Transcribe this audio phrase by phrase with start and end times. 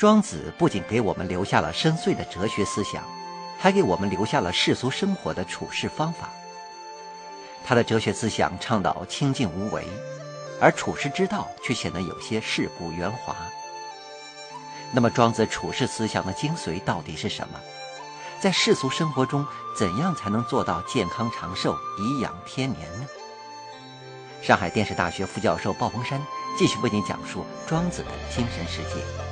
[0.00, 3.04] 庄子不仅给我们留下了深邃的哲学思想，
[3.58, 6.30] 还给我们留下了世俗生活的处事方法。
[7.66, 9.86] 他的哲学思想倡导清静无为，
[10.58, 13.36] 而处世之道却显得有些世故圆滑。
[14.90, 17.60] 那么，庄子处世思想的精髓到底是什么？
[18.40, 19.46] 在世俗生活中，
[19.76, 23.06] 怎样才能做到健康长寿、颐养天年呢？
[24.40, 26.18] 上海电视大学副教授鲍鹏山
[26.58, 29.29] 继续为您讲述庄子的精神世界。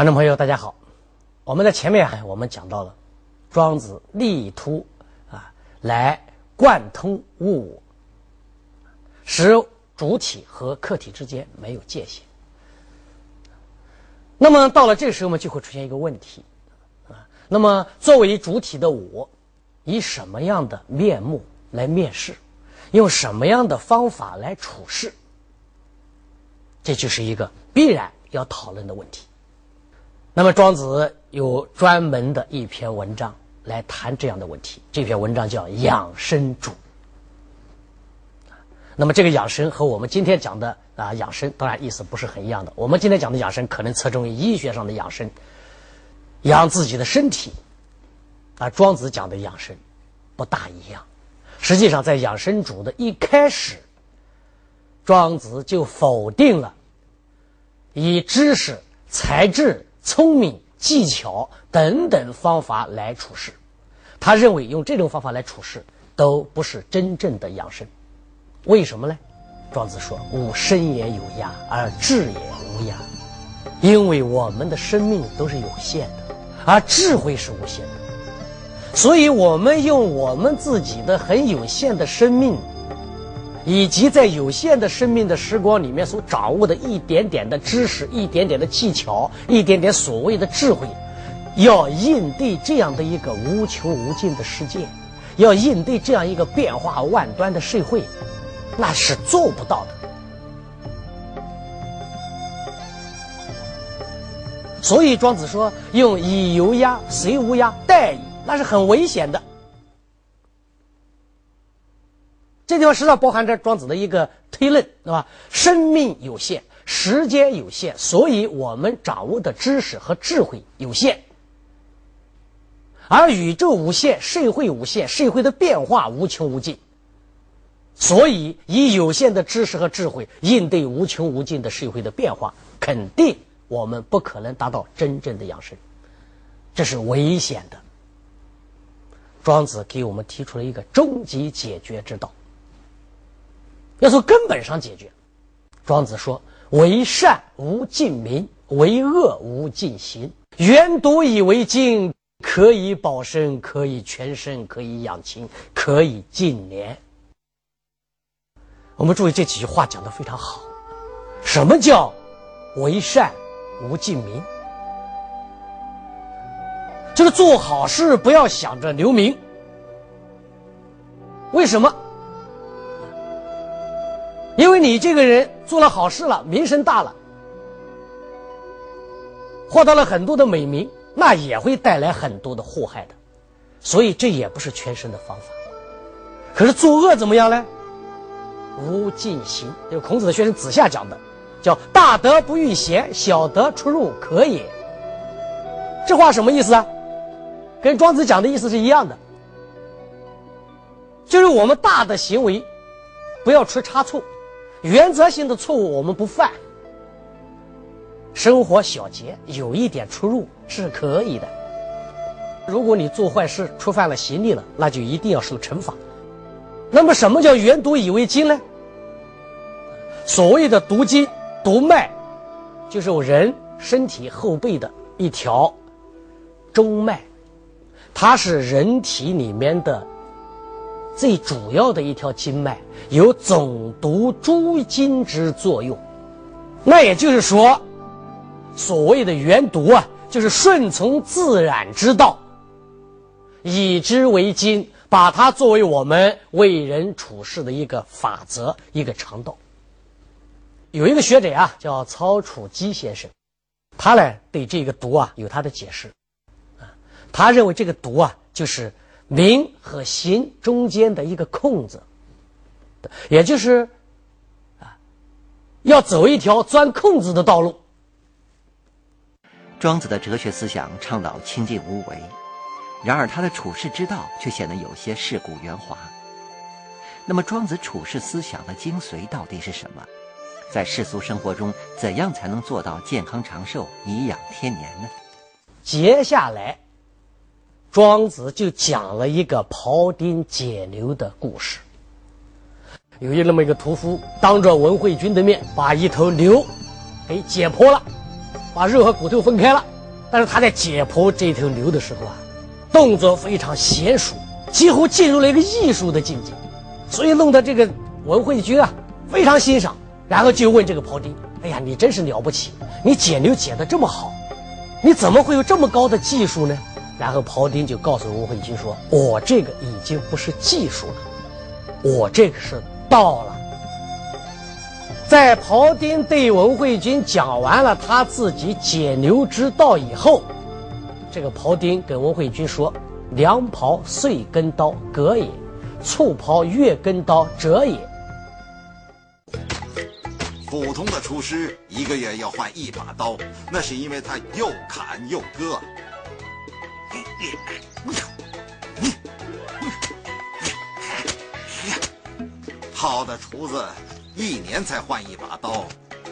[0.00, 0.74] 观众朋友，大家好。
[1.44, 2.94] 我们在前面我们讲到了，
[3.50, 4.86] 庄子力图
[5.30, 6.26] 啊来
[6.56, 7.82] 贯通物，
[9.26, 9.62] 使
[9.98, 12.24] 主体和客体之间没有界限。
[14.38, 16.42] 那么到了这时候，我们就会出现一个问题
[17.06, 17.28] 啊。
[17.46, 19.28] 那么作为主体的我，
[19.84, 22.34] 以什么样的面目来面试？
[22.92, 25.12] 用什么样的方法来处事？
[26.82, 29.26] 这就是一个必然要讨论的问题。
[30.32, 36.70] 那么庄子有专门的一篇文章来谈这样的问题，这篇文章叫《养生主》。
[38.96, 42.72] 那么这个养生和我们今天讲的啊养生，当然意思不是很一样的。
[42.76, 45.28] 我们今天讲的养生，可能侧重于医学上的养生，
[46.42, 47.52] 养自己的身体。
[48.58, 49.74] 啊，庄子讲的养生
[50.36, 51.02] 不大一样。
[51.58, 53.78] 实际上，在《养生主》的一开始，
[55.04, 56.74] 庄子就否定了
[57.94, 63.52] 以知识、才智、聪明、技巧等等方法来处事。
[64.18, 65.84] 他认为用这种方法来处事
[66.14, 67.86] 都不是真正的养生。
[68.64, 69.18] 为什么呢？
[69.72, 72.94] 庄子说：“吾生也有涯，而智也无涯。”
[73.80, 76.34] 因为我们的生命都是有限的，
[76.66, 78.96] 而智慧是无限的。
[78.96, 82.58] 所以，我们用我们自己的很有限的生命，
[83.64, 90.86] 以及在有限的生命的时光里面所掌握的一点点的知识、一点点的技巧、一点点所谓的智慧，
[91.56, 94.80] 要应对这样的一个无穷无尽的世界，
[95.36, 98.02] 要应对这样一个变化万端的社会，
[98.76, 99.94] 那是做不到的。
[104.82, 109.40] 所以，庄子说：“用以有压，虽无鸦，殆矣。”那是很危险的。
[112.70, 115.26] 这地方实际上包含着庄子的一个推论，对吧？
[115.50, 121.24] 生命有限，时间有限，所以我们掌握的知识和智慧有限，
[123.08, 126.78] 而宇宙无限，社会无限，社会的变化无穷无尽，
[127.96, 135.76] 所以以有限的知识和智慧应对无穷无尽的社会的变化，肯定我们不可能达到真正的养生，
[136.72, 137.80] 这是危险的。
[139.42, 142.30] 庄子给我们提出了一个终极解决之道，
[144.00, 145.10] 要从根本上解决。
[145.86, 146.40] 庄子说
[146.70, 150.30] ：“为善无尽民，为恶无尽行。
[150.56, 152.12] 原独以为精，
[152.42, 156.96] 可以保身，可以全身，可以养亲，可以尽年。”
[158.96, 160.60] 我们注意这几句话讲的非常好。
[161.42, 162.12] 什么叫
[162.76, 163.32] 为善
[163.82, 164.42] 无尽民？
[167.14, 169.36] 就是做好事不要想着留名，
[171.52, 171.94] 为什么？
[174.60, 177.14] 因为你这个人做了好事了，名声大了，
[179.70, 183.14] 获得了很多的美名，那也会带来很多的祸害的，
[183.80, 185.44] 所以这也不是全身的方法。
[186.54, 187.64] 可是作恶怎么样呢？
[188.82, 191.16] 无尽刑，就孔子的学生子夏讲的，
[191.62, 194.70] 叫大德不欲贤，小德出入可也。
[196.06, 196.86] 这话什么意思啊？
[197.80, 199.16] 跟庄子讲的意思是一样的，
[201.24, 202.62] 就是我们大的行为
[203.42, 204.22] 不要出差错，
[204.82, 206.50] 原则性的错误我们不犯，
[208.32, 211.46] 生活小节有一点出入是可以的。
[212.66, 215.92] 如果你做坏事触犯了刑律了，那就一定要受惩罚。
[216.90, 218.60] 那么什么叫原毒以为精呢？
[220.24, 221.26] 所谓的毒经、
[221.64, 222.10] 毒脉，
[222.88, 225.72] 就是我人身体后背的一条
[226.72, 227.20] 中脉。
[228.14, 230.06] 它是人体里面的
[231.20, 232.80] 最主要的一条经脉，
[233.10, 235.98] 有总督诸经之作用。
[236.82, 237.78] 那也就是说，
[238.74, 242.38] 所谓的原毒啊，就是顺从自然之道，
[243.62, 249.54] 以之为经，把它作为我们为人处事的一个法则、一个常道。
[250.90, 253.30] 有一个学者啊，叫曹楚基先生，
[253.98, 256.08] 他呢对这个毒啊有他的解释。
[256.78, 256.88] 啊
[257.30, 258.90] 他认为这个“毒”啊，就是
[259.32, 262.02] 名和行中间的一个空子，
[263.28, 263.88] 也就是
[264.80, 264.98] 啊，
[265.82, 267.80] 要走一条钻空子的道路。
[269.78, 272.20] 庄子的哲学思想倡导清净无为，
[273.04, 275.96] 然而他的处世之道却显得有些世故圆滑。
[277.24, 280.04] 那么，庄子处世思想的精髓到底是什么？
[280.72, 285.08] 在世俗生活中，怎样才能做到健康长寿、颐养天年呢？
[285.84, 286.80] 接下来，
[287.92, 291.80] 庄子就讲了一个庖丁解牛的故事。
[293.18, 296.64] 有一那么一个屠夫，当着文惠君的面，把一头牛
[297.26, 298.00] 给解剖了，
[298.72, 299.84] 把肉和骨头分开了。
[300.30, 302.36] 但是他在解剖这头牛的时候啊，
[302.92, 304.36] 动作非常娴熟，
[304.70, 306.52] 几乎进入了一个艺术的境界，
[307.10, 307.88] 所以弄得这个
[308.24, 308.88] 文惠君啊
[309.28, 309.96] 非常欣赏。
[310.28, 311.34] 然后就问这个庖丁
[311.64, 312.70] ：“哎呀，你真是了不起！
[313.04, 314.30] 你解牛解得这么好，
[315.02, 316.78] 你怎么会有这么高的技术呢？”
[317.20, 321.14] 然后庖丁就告诉文慧君说：“我这个已经不是技术了，
[322.02, 323.56] 我这个是道了。”
[325.28, 330.42] 在庖丁对文慧君讲完了他自己解牛之道以后，
[331.30, 332.90] 这个庖丁跟文慧君说
[333.36, 335.44] ：“良庖岁耕刀，割也；
[336.02, 337.98] 粗庖月耕刀，折也。”
[340.66, 343.36] 普通的厨师一个月要换一把刀，
[343.70, 345.78] 那是因为他又砍又割。
[352.92, 353.84] 好的厨子
[354.36, 355.86] 一年才换一把刀，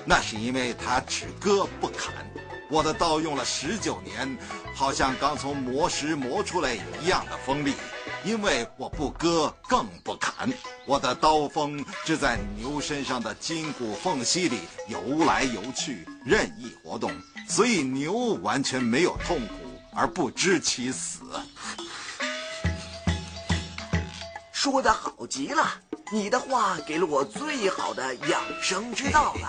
[0.05, 2.13] 那是因为他只割不砍。
[2.71, 4.37] 我的刀用了十九年，
[4.75, 7.73] 好像刚从磨石磨出来一样的锋利。
[8.25, 10.53] 因为我不割，更不砍，
[10.85, 14.59] 我的刀锋只在牛身上的筋骨缝隙里
[14.89, 17.13] 游来游去，任意活动，
[17.49, 19.55] 所以牛完全没有痛苦
[19.99, 21.23] 而不知其死。
[24.53, 25.65] 说的好极了，
[26.13, 29.49] 你的话给了我最好的养生之道了。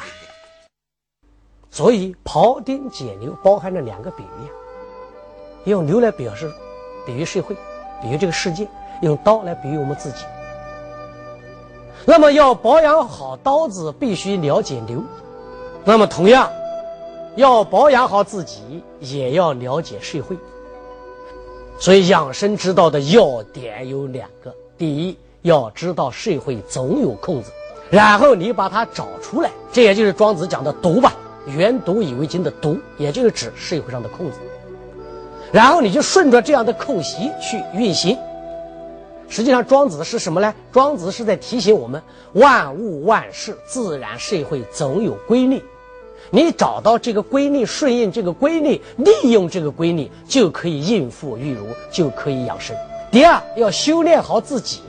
[1.70, 6.52] 所以庖丁解牛包含着两个比喻，用牛来表示，
[7.06, 7.56] 比喻社会。
[8.02, 8.68] 比喻这个世界，
[9.02, 10.24] 用刀来比喻我们自己。
[12.06, 15.04] 那么要保养好刀子，必须了解牛。
[15.86, 16.50] 那么同样，
[17.40, 20.38] 要保养好自己，也要了解社会。
[21.80, 27.50] 所以养生之道的要点有两个：第一，要知道社会总有空子，
[27.90, 29.50] 然后你把它找出来。
[29.72, 31.16] 这也就是庄子讲的“读”吧
[31.48, 34.38] ，“原读以为经”的“读”，也就是指社会上的空子。
[35.54, 38.18] 然后你就顺着这样的空隙去运行。
[39.30, 40.54] 实际上，庄子是什么呢？
[40.74, 42.04] 庄子是在提醒我们：
[42.34, 45.64] 万物万事、自然社会总有规律。
[46.32, 52.76] 你找到这个规律，顺应这个规律，利用这个规律，就可以应付玉如，就可以养生。
[53.12, 54.82] 第二，要修炼好自己，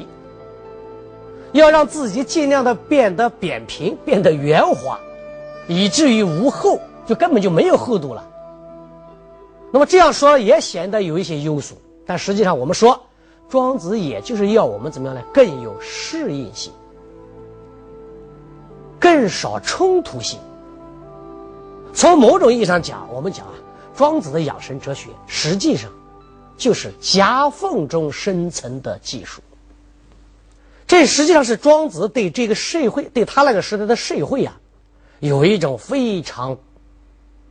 [1.53, 5.01] 要让自己尽量的变得扁平，变得圆滑，
[5.67, 8.27] 以至于无厚，就根本就没有厚度了。
[9.73, 13.01] 那么这样说也显得有一些庸俗，但实际上我们说，
[13.49, 15.23] 庄子也就是要我们怎么样呢？
[15.33, 16.71] 更有适应性，
[18.99, 20.39] 更少冲突性。
[21.95, 23.55] 从某种意义上讲，我们讲啊，
[23.97, 25.91] 庄子的养生哲学实际上
[26.57, 29.43] 就是夹缝中生存的技术。
[30.87, 34.61] 这实际上是庄子对这个社会，对他那个时代的社会啊，
[35.21, 36.59] 有一种非常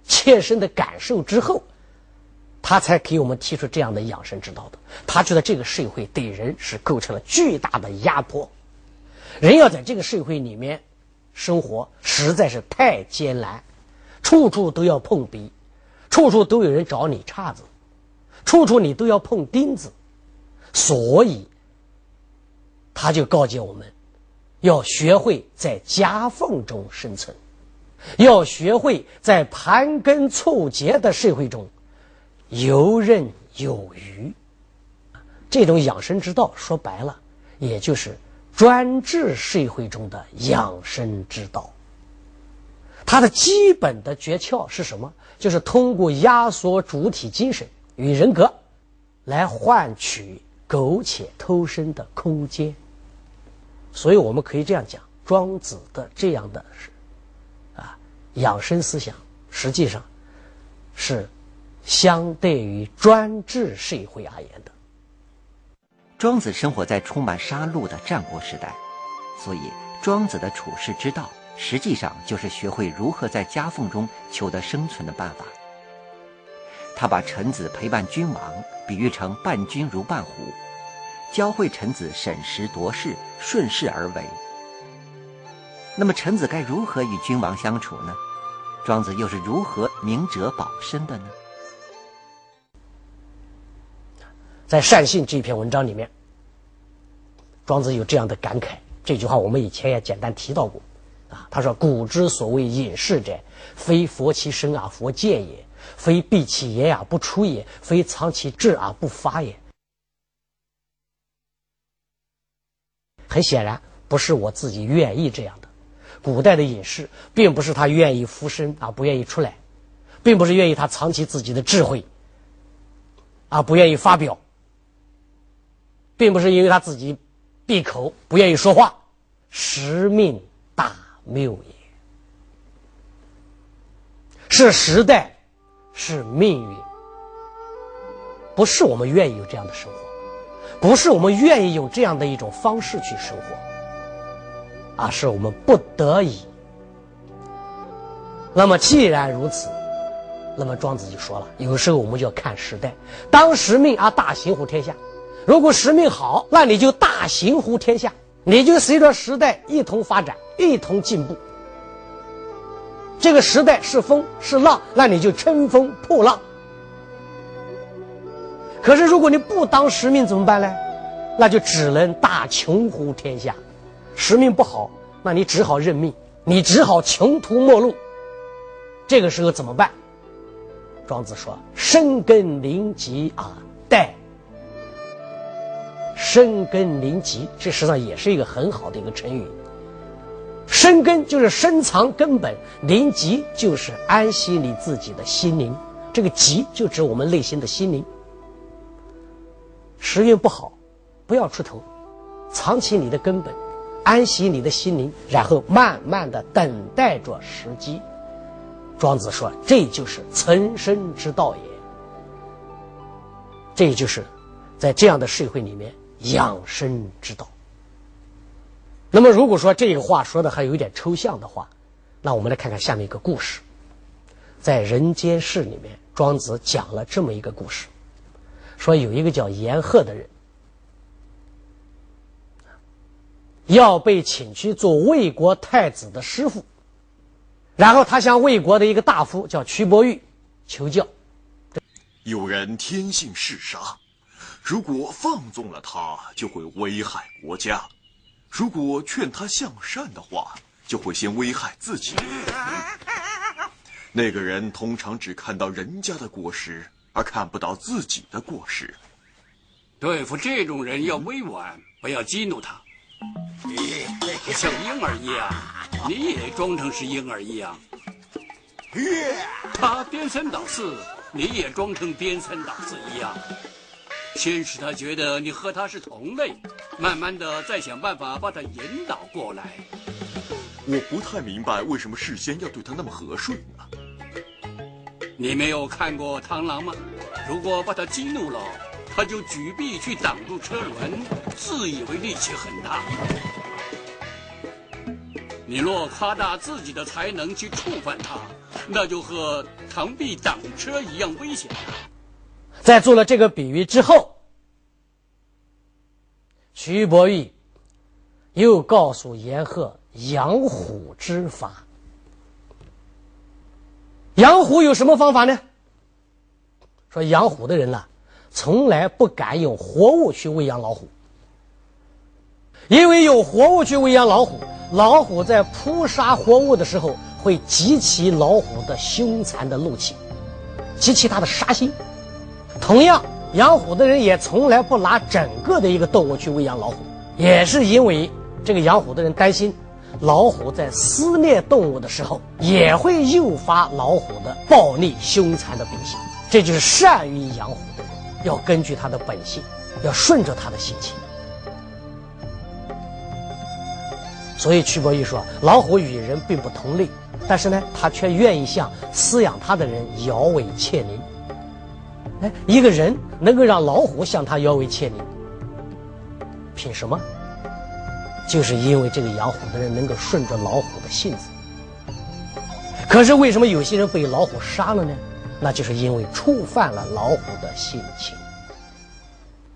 [0.05, 1.63] 切身的感受之后。
[2.61, 4.77] 他才给我们提出这样的养生之道的。
[5.07, 8.51] 他觉得这个社会对人是构成了巨大的压迫，
[9.39, 10.83] 人要在这个社会里面
[11.33, 13.63] 生活实在是太艰难，
[14.29, 15.51] 处处都要碰壁，
[16.11, 17.63] 处处都有人找你岔子，
[18.45, 19.91] 处处你都要碰钉子，
[20.71, 21.47] 所以
[22.93, 23.91] 他就告诫我们，
[24.59, 27.35] 要学会在夹缝中生存，
[28.19, 31.67] 要学会在盘根错节的社会中。
[32.49, 34.31] 游刃有余，
[35.49, 37.19] 这种养生之道，说白了，
[37.57, 38.15] 也就是
[38.55, 41.73] 专制社会中的养生之道。
[43.05, 45.13] 它的基本的诀窍是什么？
[45.37, 48.53] 就是通过压缩主体精神与人格，
[49.25, 52.75] 来换取苟且偷生的空间。
[53.91, 56.63] 所以，我们可以这样讲：庄子的这样的
[57.75, 57.97] 啊
[58.35, 59.15] 养生思想，
[59.49, 60.03] 实际上
[60.95, 61.27] 是。
[61.85, 64.71] 相对于专制社会而言的，
[66.19, 68.75] 庄子生活在充满杀戮的战国时代，
[69.43, 69.59] 所以
[69.99, 71.27] 庄子的处世之道
[71.61, 75.43] 实际上就是学会如何在夹缝中求得生存的办法。
[76.95, 78.41] 他把臣子陪伴君王
[78.87, 80.31] 比喻成伴君如伴虎，
[81.33, 84.23] 教会臣子审时度势、顺势而为。
[85.97, 88.15] 那么臣子该如何与君王相处呢？
[88.85, 91.25] 庄子又是如何明哲保身的呢？
[94.65, 96.09] 在《善信》这篇文章里面，
[97.65, 98.77] 庄子有这样的感慨。
[99.03, 100.81] 这句话我们以前也简单提到过，
[101.29, 103.39] 啊，他说：“古之所谓隐士者，
[103.75, 109.57] 非佛其身而佛见也，非闭其言而不出也，非藏其志而不发也。”
[113.27, 115.69] 很显然，不是我自己愿意这样的。
[116.23, 119.57] 古代的隐士，并不是他愿意附身而不愿意出来，
[120.23, 122.03] 并不是愿意他藏起自己的智慧，
[123.49, 124.39] 而不愿意发表，
[126.17, 127.15] 并不是因为他自己
[127.67, 128.95] 闭口不愿意说话。
[129.51, 130.43] 时命
[130.75, 130.95] 大
[131.29, 131.75] 谬也，
[134.49, 135.35] 是时代，
[135.93, 136.77] 是命运，
[138.55, 139.97] 不是我们愿意有这样的生活，
[140.79, 143.43] 不是我们愿意用这样的一种方式去生活，
[144.97, 146.41] 而是我们不得已。
[148.53, 149.69] 那么既然如此，
[150.57, 152.93] 那么庄子就说了，有时候我们就要看时代，
[153.29, 154.95] 当时命而大行乎天下。
[155.45, 158.11] 如果时命好，那你就大行乎天下。
[158.43, 161.35] 你就随着时代一同发展，一同进步。
[163.19, 166.39] 这个时代是风是浪，那你就乘风破浪。
[168.83, 170.71] 可是如果你不当时命怎么办呢？
[171.37, 173.55] 那就只能大穷乎天下。
[174.15, 174.91] 时命不好，
[175.23, 176.13] 那你只好认命，
[176.43, 177.95] 你只好穷途末路。
[179.07, 179.89] 这个时候怎么办？
[181.07, 183.45] 庄子说：“深耕临极而
[183.87, 184.13] 待。”
[186.15, 189.47] 深根临极，这实际上也是一个很好的一个成语。
[190.89, 195.71] 深根就是深藏根本，临极就是安息你自己的心灵。
[196.11, 198.03] 这个极就指我们内心的心灵。
[199.99, 200.73] 时运不好，
[201.27, 201.83] 不要出头，
[202.51, 203.53] 藏起你的根本，
[204.03, 208.01] 安息你的心灵，然后慢慢的等待着时机。
[208.97, 211.61] 庄子说，这就是存身之道也。
[213.75, 214.25] 这就是
[214.79, 215.93] 在这样的社会里面。
[216.21, 217.47] 养生之道。
[219.11, 221.67] 那么，如果说这个话说的还有一点抽象的话，
[222.21, 223.59] 那我们来看看下面一个故事。
[224.61, 227.87] 在《人间世》里面，庄子讲了这么一个故事：
[228.77, 230.29] 说有一个叫严鹤的人，
[233.65, 236.63] 要被请去做魏国太子的师傅，
[237.75, 240.21] 然后他向魏国的一个大夫叫屈伯玉
[240.67, 241.07] 求教。
[242.23, 243.79] 有人天性嗜杀。
[244.61, 247.79] 如果放纵了他，就会危害国家；
[248.49, 250.55] 如果劝他向善的话，
[250.87, 252.15] 就会先危害自己。
[254.11, 258.93] 那个人通常只看到人家的过失，而看不到自己的过失。
[259.99, 262.81] 对付这种人要委婉，不要激怒他。
[264.51, 265.53] 像婴儿一样，
[266.07, 267.79] 你也装成是婴儿一样。
[269.73, 270.97] 他颠三倒四，
[271.31, 273.37] 你也装成颠三倒四一样。
[274.35, 276.55] 先使他觉得你和他是同类，
[276.97, 279.63] 慢慢的再想办法把他引导过来。
[280.85, 283.85] 我不太明白为什么事先要对他那么和顺呢？
[285.37, 286.93] 你没有看过螳螂吗？
[287.47, 288.59] 如果把他激怒了，
[289.15, 291.21] 他就举臂去挡住车轮，
[291.55, 293.01] 自以为力气很大。
[295.65, 298.39] 你若夸大自己的才能去触犯他，
[298.87, 301.69] 那就和螳臂挡车一样危险。
[302.89, 304.37] 在做了这个比喻之后，
[306.73, 307.53] 徐伯玉
[308.53, 311.83] 又告诉严鹤养虎之法。
[314.37, 315.59] 养虎有什么方法呢？
[317.11, 318.03] 说养虎的人呢，
[318.49, 321.07] 从来不敢用活物去喂养老虎，
[322.87, 324.59] 因为用活物去喂养老虎，
[324.93, 330.15] 老虎在扑杀活物的时候会激起老虎的凶残的怒气，
[330.99, 331.93] 激起它的杀心。
[332.81, 336.95] 同样，养虎的人也从来不拿整个的一个动物去喂养老虎，
[337.37, 338.29] 也是因为
[338.63, 339.73] 这个养虎的人担心，
[340.21, 346.17] 老虎在撕裂动物的时候也会诱发老虎的暴力凶残的秉性。
[346.49, 349.61] 这就是善于养虎的人，要根据他的本性，
[350.03, 351.15] 要顺着他的心情。
[354.57, 357.07] 所以屈伯玉说，老虎与人并不同类，
[357.47, 361.05] 但是呢，他却愿意向饲养他的人摇尾乞怜。
[362.41, 365.17] 哎，一个人能够让老虎向他摇尾切铃，
[366.75, 367.19] 凭什么？
[368.47, 371.49] 就是因为这个养虎的人能够顺着老虎的性子。
[373.09, 375.15] 可是为什么有些人被老虎杀了呢？
[375.61, 378.33] 那就是因为触犯了老虎的性情。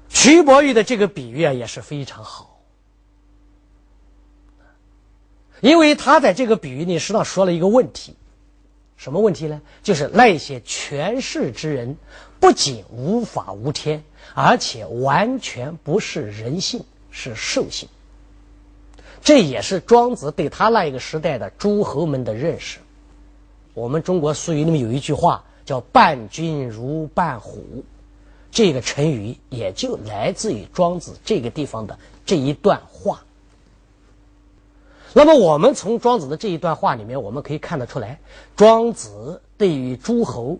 [0.08, 2.62] 徐伯玉的这个比喻啊也是非常好。
[5.60, 8.16] 因为他在这个比喻里实际上说了一个问题，
[8.96, 9.62] 什么问题呢？
[9.82, 11.98] 就是那些权势之人，
[12.40, 17.90] 不仅无法无天，而且完全不是人性，是兽性。
[19.22, 22.80] 这也是庄子对他那一个时代的诸侯们的认识。
[23.74, 27.84] 我们中国俗语里面有一句话叫“伴君如伴虎”，
[28.52, 33.24] 这个成语也就来自于庄子这个地方的这一段话。
[35.16, 38.20] 那么，我们从庄子的这一段话里面，我们可以看得出来，
[38.56, 40.58] 庄子对于诸侯、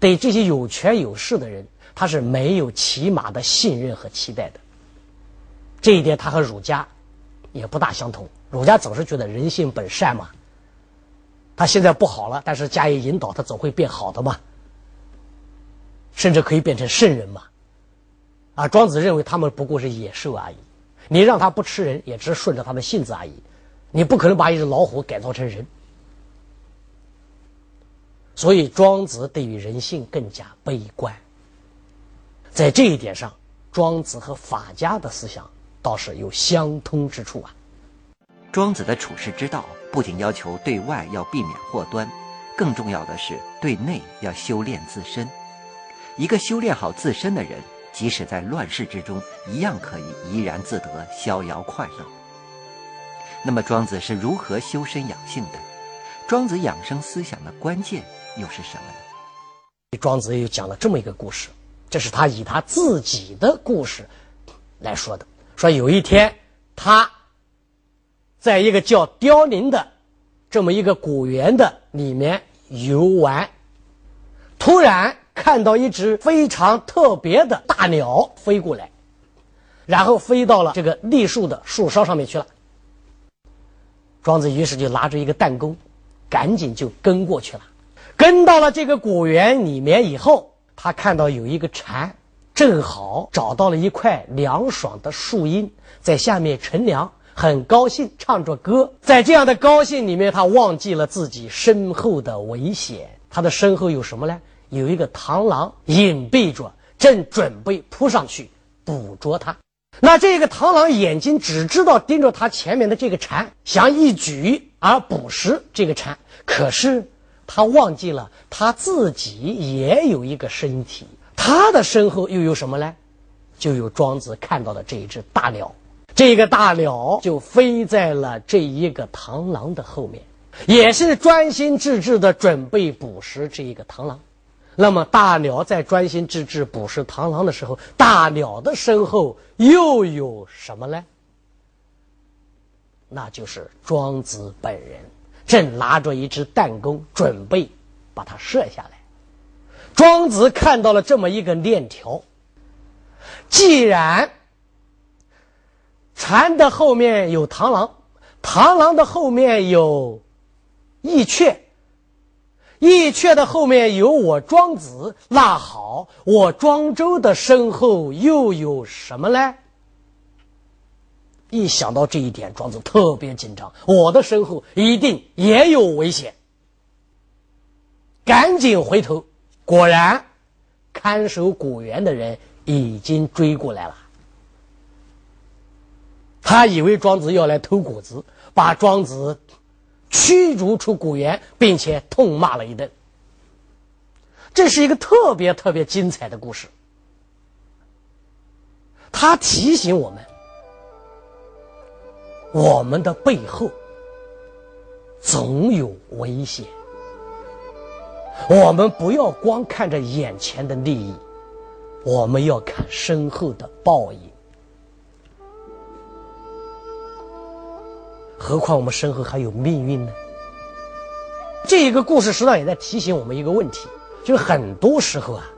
[0.00, 4.60] 对这些有权有势的人，他是没有起码的信任和期待的。
[5.82, 6.88] 这一点，他和儒家
[7.52, 8.26] 也不大相同。
[8.50, 10.30] 儒家总是觉得人性本善嘛，
[11.54, 14.38] 他现在不好了，但是加以引导，他总会变好的嘛，
[16.14, 17.42] 甚至可以变成圣人嘛。
[18.54, 20.56] 啊，庄子认为他们不过是野兽而已，
[21.08, 23.32] 你让他不吃人，也只是顺着他的性子而已。
[23.90, 25.66] 你不可能把一只老虎改造成人，
[28.34, 31.14] 所以庄子对于人性更加悲观。
[32.50, 33.32] 在这一点上，
[33.72, 35.48] 庄子和法家的思想
[35.80, 37.54] 倒是有相通之处啊。
[38.52, 42.10] 庄子的处世之道不仅要求对外要避免祸端，
[42.56, 45.28] 更重要的是对内要修炼自身。
[46.16, 47.60] 一个修炼好自身的人，
[47.92, 52.17] 即使在乱世之中，一样可以怡然自得，逍遥快乐。
[53.44, 55.58] 那么庄子是如何修身养性的？
[56.26, 58.04] 庄子养生思想的关键
[58.36, 59.98] 又是什么呢？
[59.98, 61.48] 庄子又讲了这么一个故事，
[61.88, 64.06] 这是他以他自己的故事
[64.80, 65.26] 来说的。
[65.56, 66.34] 说有一天，
[66.76, 67.10] 他
[68.38, 69.88] 在一个叫凋零的
[70.50, 73.48] 这么一个果园的里面游玩，
[74.58, 78.90] 突然看到一只非常特别的大鸟飞过来，
[79.86, 82.46] 然后飞到了这个栗树的树梢上面去了。
[84.22, 85.76] 庄子于是就拿着一个弹弓，
[86.28, 87.62] 赶紧就跟过去了。
[88.16, 92.16] 跟到了这个果园里面以后，他看到有一个蝉，
[92.54, 98.92] 正好找到了一块凉爽的树荫，在下面乘凉，很高兴，唱着歌。
[99.00, 103.08] 在这样的高兴里面，他忘记了自己身后的危险。
[103.30, 104.40] 他的身后有什么呢？
[104.70, 108.50] 有一个螳螂隐蔽着，正准备扑上去
[108.84, 109.56] 捕捉他。
[110.00, 116.16] 那这个螳螂眼睛只知道盯着它前面的这个蝉，想一举而捕食这个蝉。
[116.44, 117.08] 可是
[117.46, 121.06] 它忘记了它自己也有一个身体，
[121.36, 122.94] 它的身后又有什么呢？
[123.58, 125.74] 就有庄子看到的这一只大鸟。
[126.14, 130.22] 这个大鸟就飞在了这一个螳螂的后面，
[130.66, 134.20] 也是专心致志的准备捕食这一个螳螂。
[134.80, 141.04] 那么，大鸟在专心致志捕食螳螂的时候，大鸟的身后又有什么呢？
[143.08, 145.00] 那就是庄子本人，
[145.44, 147.68] 正拿着一支弹弓，准备
[148.14, 149.00] 把它射下来。
[149.96, 152.22] 庄子看到了这么一个链条：
[153.48, 154.30] 既然
[156.14, 157.96] 蝉的后面有螳螂，
[158.40, 160.22] 螳螂的后面有
[161.02, 161.64] 翼雀。
[162.78, 169.54] 翼雀的后面有我庄子，那好，我庄周的身后又有什么呢？
[171.50, 176.34] 一想到这一点，庄子特别紧张，我的身后一定也有危险。
[178.24, 179.24] 赶紧回头，
[179.64, 180.26] 果然，
[180.92, 183.96] 看守果园的人已经追过来了。
[186.42, 189.40] 他以为庄子要来偷果子，把庄子。
[190.10, 192.90] 驱逐出古园，并且痛骂了一顿。
[194.54, 196.68] 这是一个特别特别精彩的故事。
[199.12, 200.24] 他提醒我们，
[202.52, 203.70] 我们的背后
[205.20, 206.66] 总有危险。
[208.48, 211.12] 我们不要光看着眼前的利益，
[212.04, 214.20] 我们要看身后的报应。
[218.38, 220.12] 何况我们身后还有命运呢？
[221.66, 223.88] 这一个故事实际上也在提醒我们一个问题，
[224.24, 225.50] 就是很多时候啊，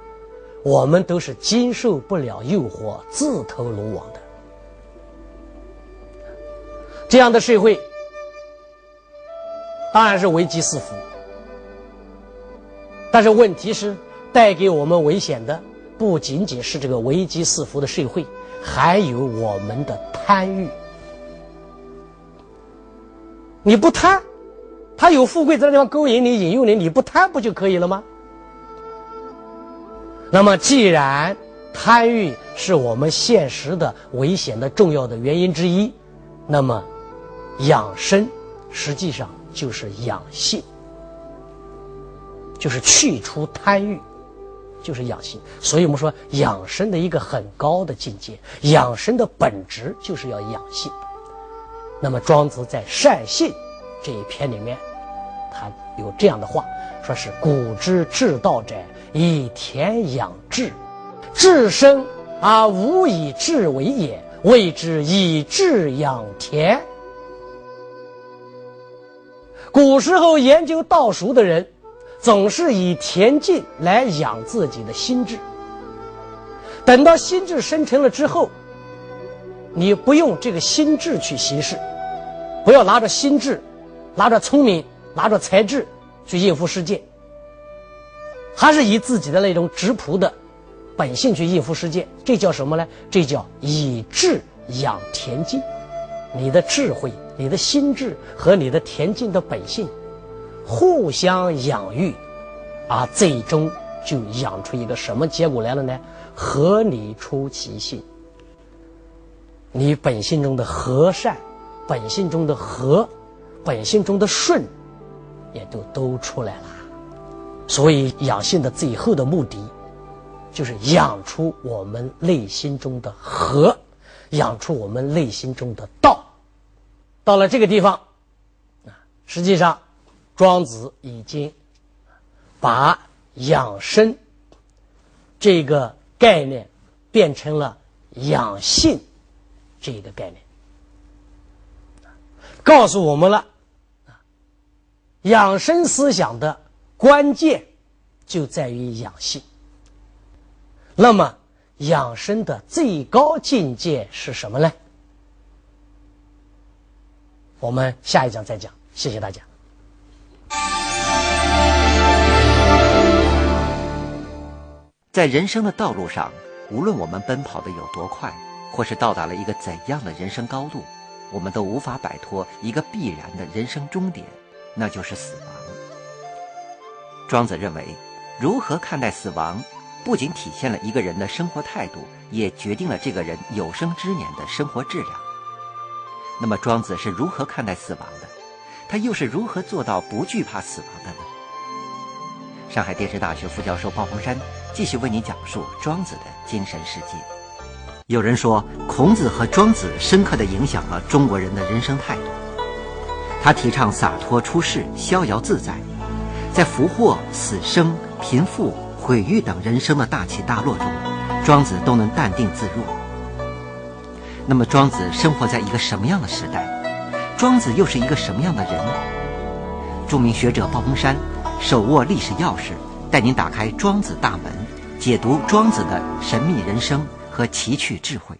[0.64, 4.20] 我们都是经受不了诱惑，自投罗网的。
[7.08, 7.78] 这样的社会
[9.92, 10.94] 当然是危机四伏，
[13.12, 13.96] 但是问题是，
[14.32, 15.60] 带给我们危险的
[15.98, 18.24] 不仅仅是这个危机四伏的社会，
[18.62, 20.68] 还有我们的贪欲。
[23.62, 24.22] 你不贪，
[24.96, 28.02] 他有富贵在那地方勾引你、引诱你，你不贪不就可以了吗？
[30.32, 31.36] 那么，既然
[31.74, 35.92] 贪欲是我们现实的危险的重要的原因之一，
[36.46, 36.82] 那么
[37.60, 38.26] 养生
[38.70, 40.62] 实际上就是养性，
[42.58, 44.00] 就是去除贪欲，
[44.82, 45.40] 就是养性。
[45.60, 50.90] 所以我们说养生的一个很高的境界，养生的本质就是要养性。
[52.00, 53.50] 那么庄子在《善信》
[54.02, 54.76] 这一篇里面，
[55.52, 56.64] 他有这样的话，
[57.04, 58.74] 说是古之治道者，
[59.12, 60.72] 以田养志，
[61.34, 62.06] 志生
[62.40, 66.80] 而无以治为也，谓之以志养田。
[69.70, 71.70] 古时候研究道术的人，
[72.18, 75.38] 总是以田径来养自己的心智。
[76.86, 78.48] 等到心智生成了之后，
[79.74, 81.78] 你不用这个心智去行事。
[82.64, 83.60] 不要拿着心智，
[84.14, 85.86] 拿着聪明，拿着才智
[86.26, 87.02] 去应付世界，
[88.54, 90.32] 还是以自己的那种质朴的
[90.96, 92.06] 本性去应付世界。
[92.24, 92.86] 这叫什么呢？
[93.10, 94.40] 这叫以智
[94.82, 95.60] 养田径。
[96.36, 99.88] 你的智慧、你的心智和你的田径的本性
[100.64, 102.14] 互相养育，
[102.86, 103.68] 啊，最终
[104.06, 105.98] 就养出一个什么结果来了呢？
[106.36, 108.00] 合理出其性。
[109.72, 111.36] 你本性中的和善。
[111.90, 113.08] 本性中的和，
[113.64, 114.62] 本性中的顺，
[115.52, 116.66] 也就都出来了。
[117.66, 119.58] 所以养性的最后的目的，
[120.52, 123.76] 就是养出我们内心中的和，
[124.28, 126.24] 养出我们内心中的道。
[127.24, 127.94] 到了这个地方，
[128.86, 128.94] 啊，
[129.26, 129.80] 实际上，
[130.36, 131.52] 庄子已经
[132.60, 133.00] 把
[133.34, 134.16] 养生
[135.40, 136.68] 这个概念
[137.10, 137.78] 变成了
[138.12, 139.00] 养性
[139.80, 140.40] 这个概念。
[142.62, 143.44] 告诉我们了，
[145.22, 146.60] 养生思想的
[146.96, 147.66] 关键
[148.26, 149.42] 就在于养性。
[150.94, 151.36] 那么，
[151.78, 154.70] 养生的最高境界是什么呢？
[157.58, 158.72] 我们下一讲再讲。
[158.94, 159.42] 谢谢大家。
[165.10, 166.30] 在人生的道路上，
[166.70, 168.32] 无论我们奔跑的有多快，
[168.70, 170.84] 或是到达了一个怎样的人生高度。
[171.32, 174.26] 我们都无法摆脱一个必然的人生终点，
[174.74, 175.44] 那就是死亡。
[177.28, 177.94] 庄子认为，
[178.40, 179.62] 如何看待死亡，
[180.04, 185.12] 不仅体现了一个人的生活态度，也决定了这个人有生之年的生活质量。
[186.40, 188.28] 那么，庄子是如何看待死亡的？
[188.88, 191.24] 他又是如何做到不惧怕死亡的呢？
[192.68, 194.36] 上海电视大学副教授鲍鹏山
[194.74, 197.39] 继续为你讲述庄子的精神世界。
[198.10, 202.22] 有人说，孔子和庄子深刻地影响了中国人的人生态度。
[203.40, 205.74] 他提倡洒脱出世、逍遥自在，
[206.52, 210.86] 在福祸、死生、贫富、毁誉等人生的大起大落中，
[211.44, 212.84] 庄子都能淡定自若。
[214.44, 216.66] 那么，庄子生活在一个什么样的时代？
[217.36, 218.74] 庄子又是一个什么样的人？
[220.08, 221.14] 著名学者鲍鹏山
[221.60, 222.72] 手握历史钥匙，
[223.08, 224.52] 带您打开庄子大门，
[224.98, 227.06] 解读庄子的神秘人生。
[227.40, 228.36] 和奇趣智慧。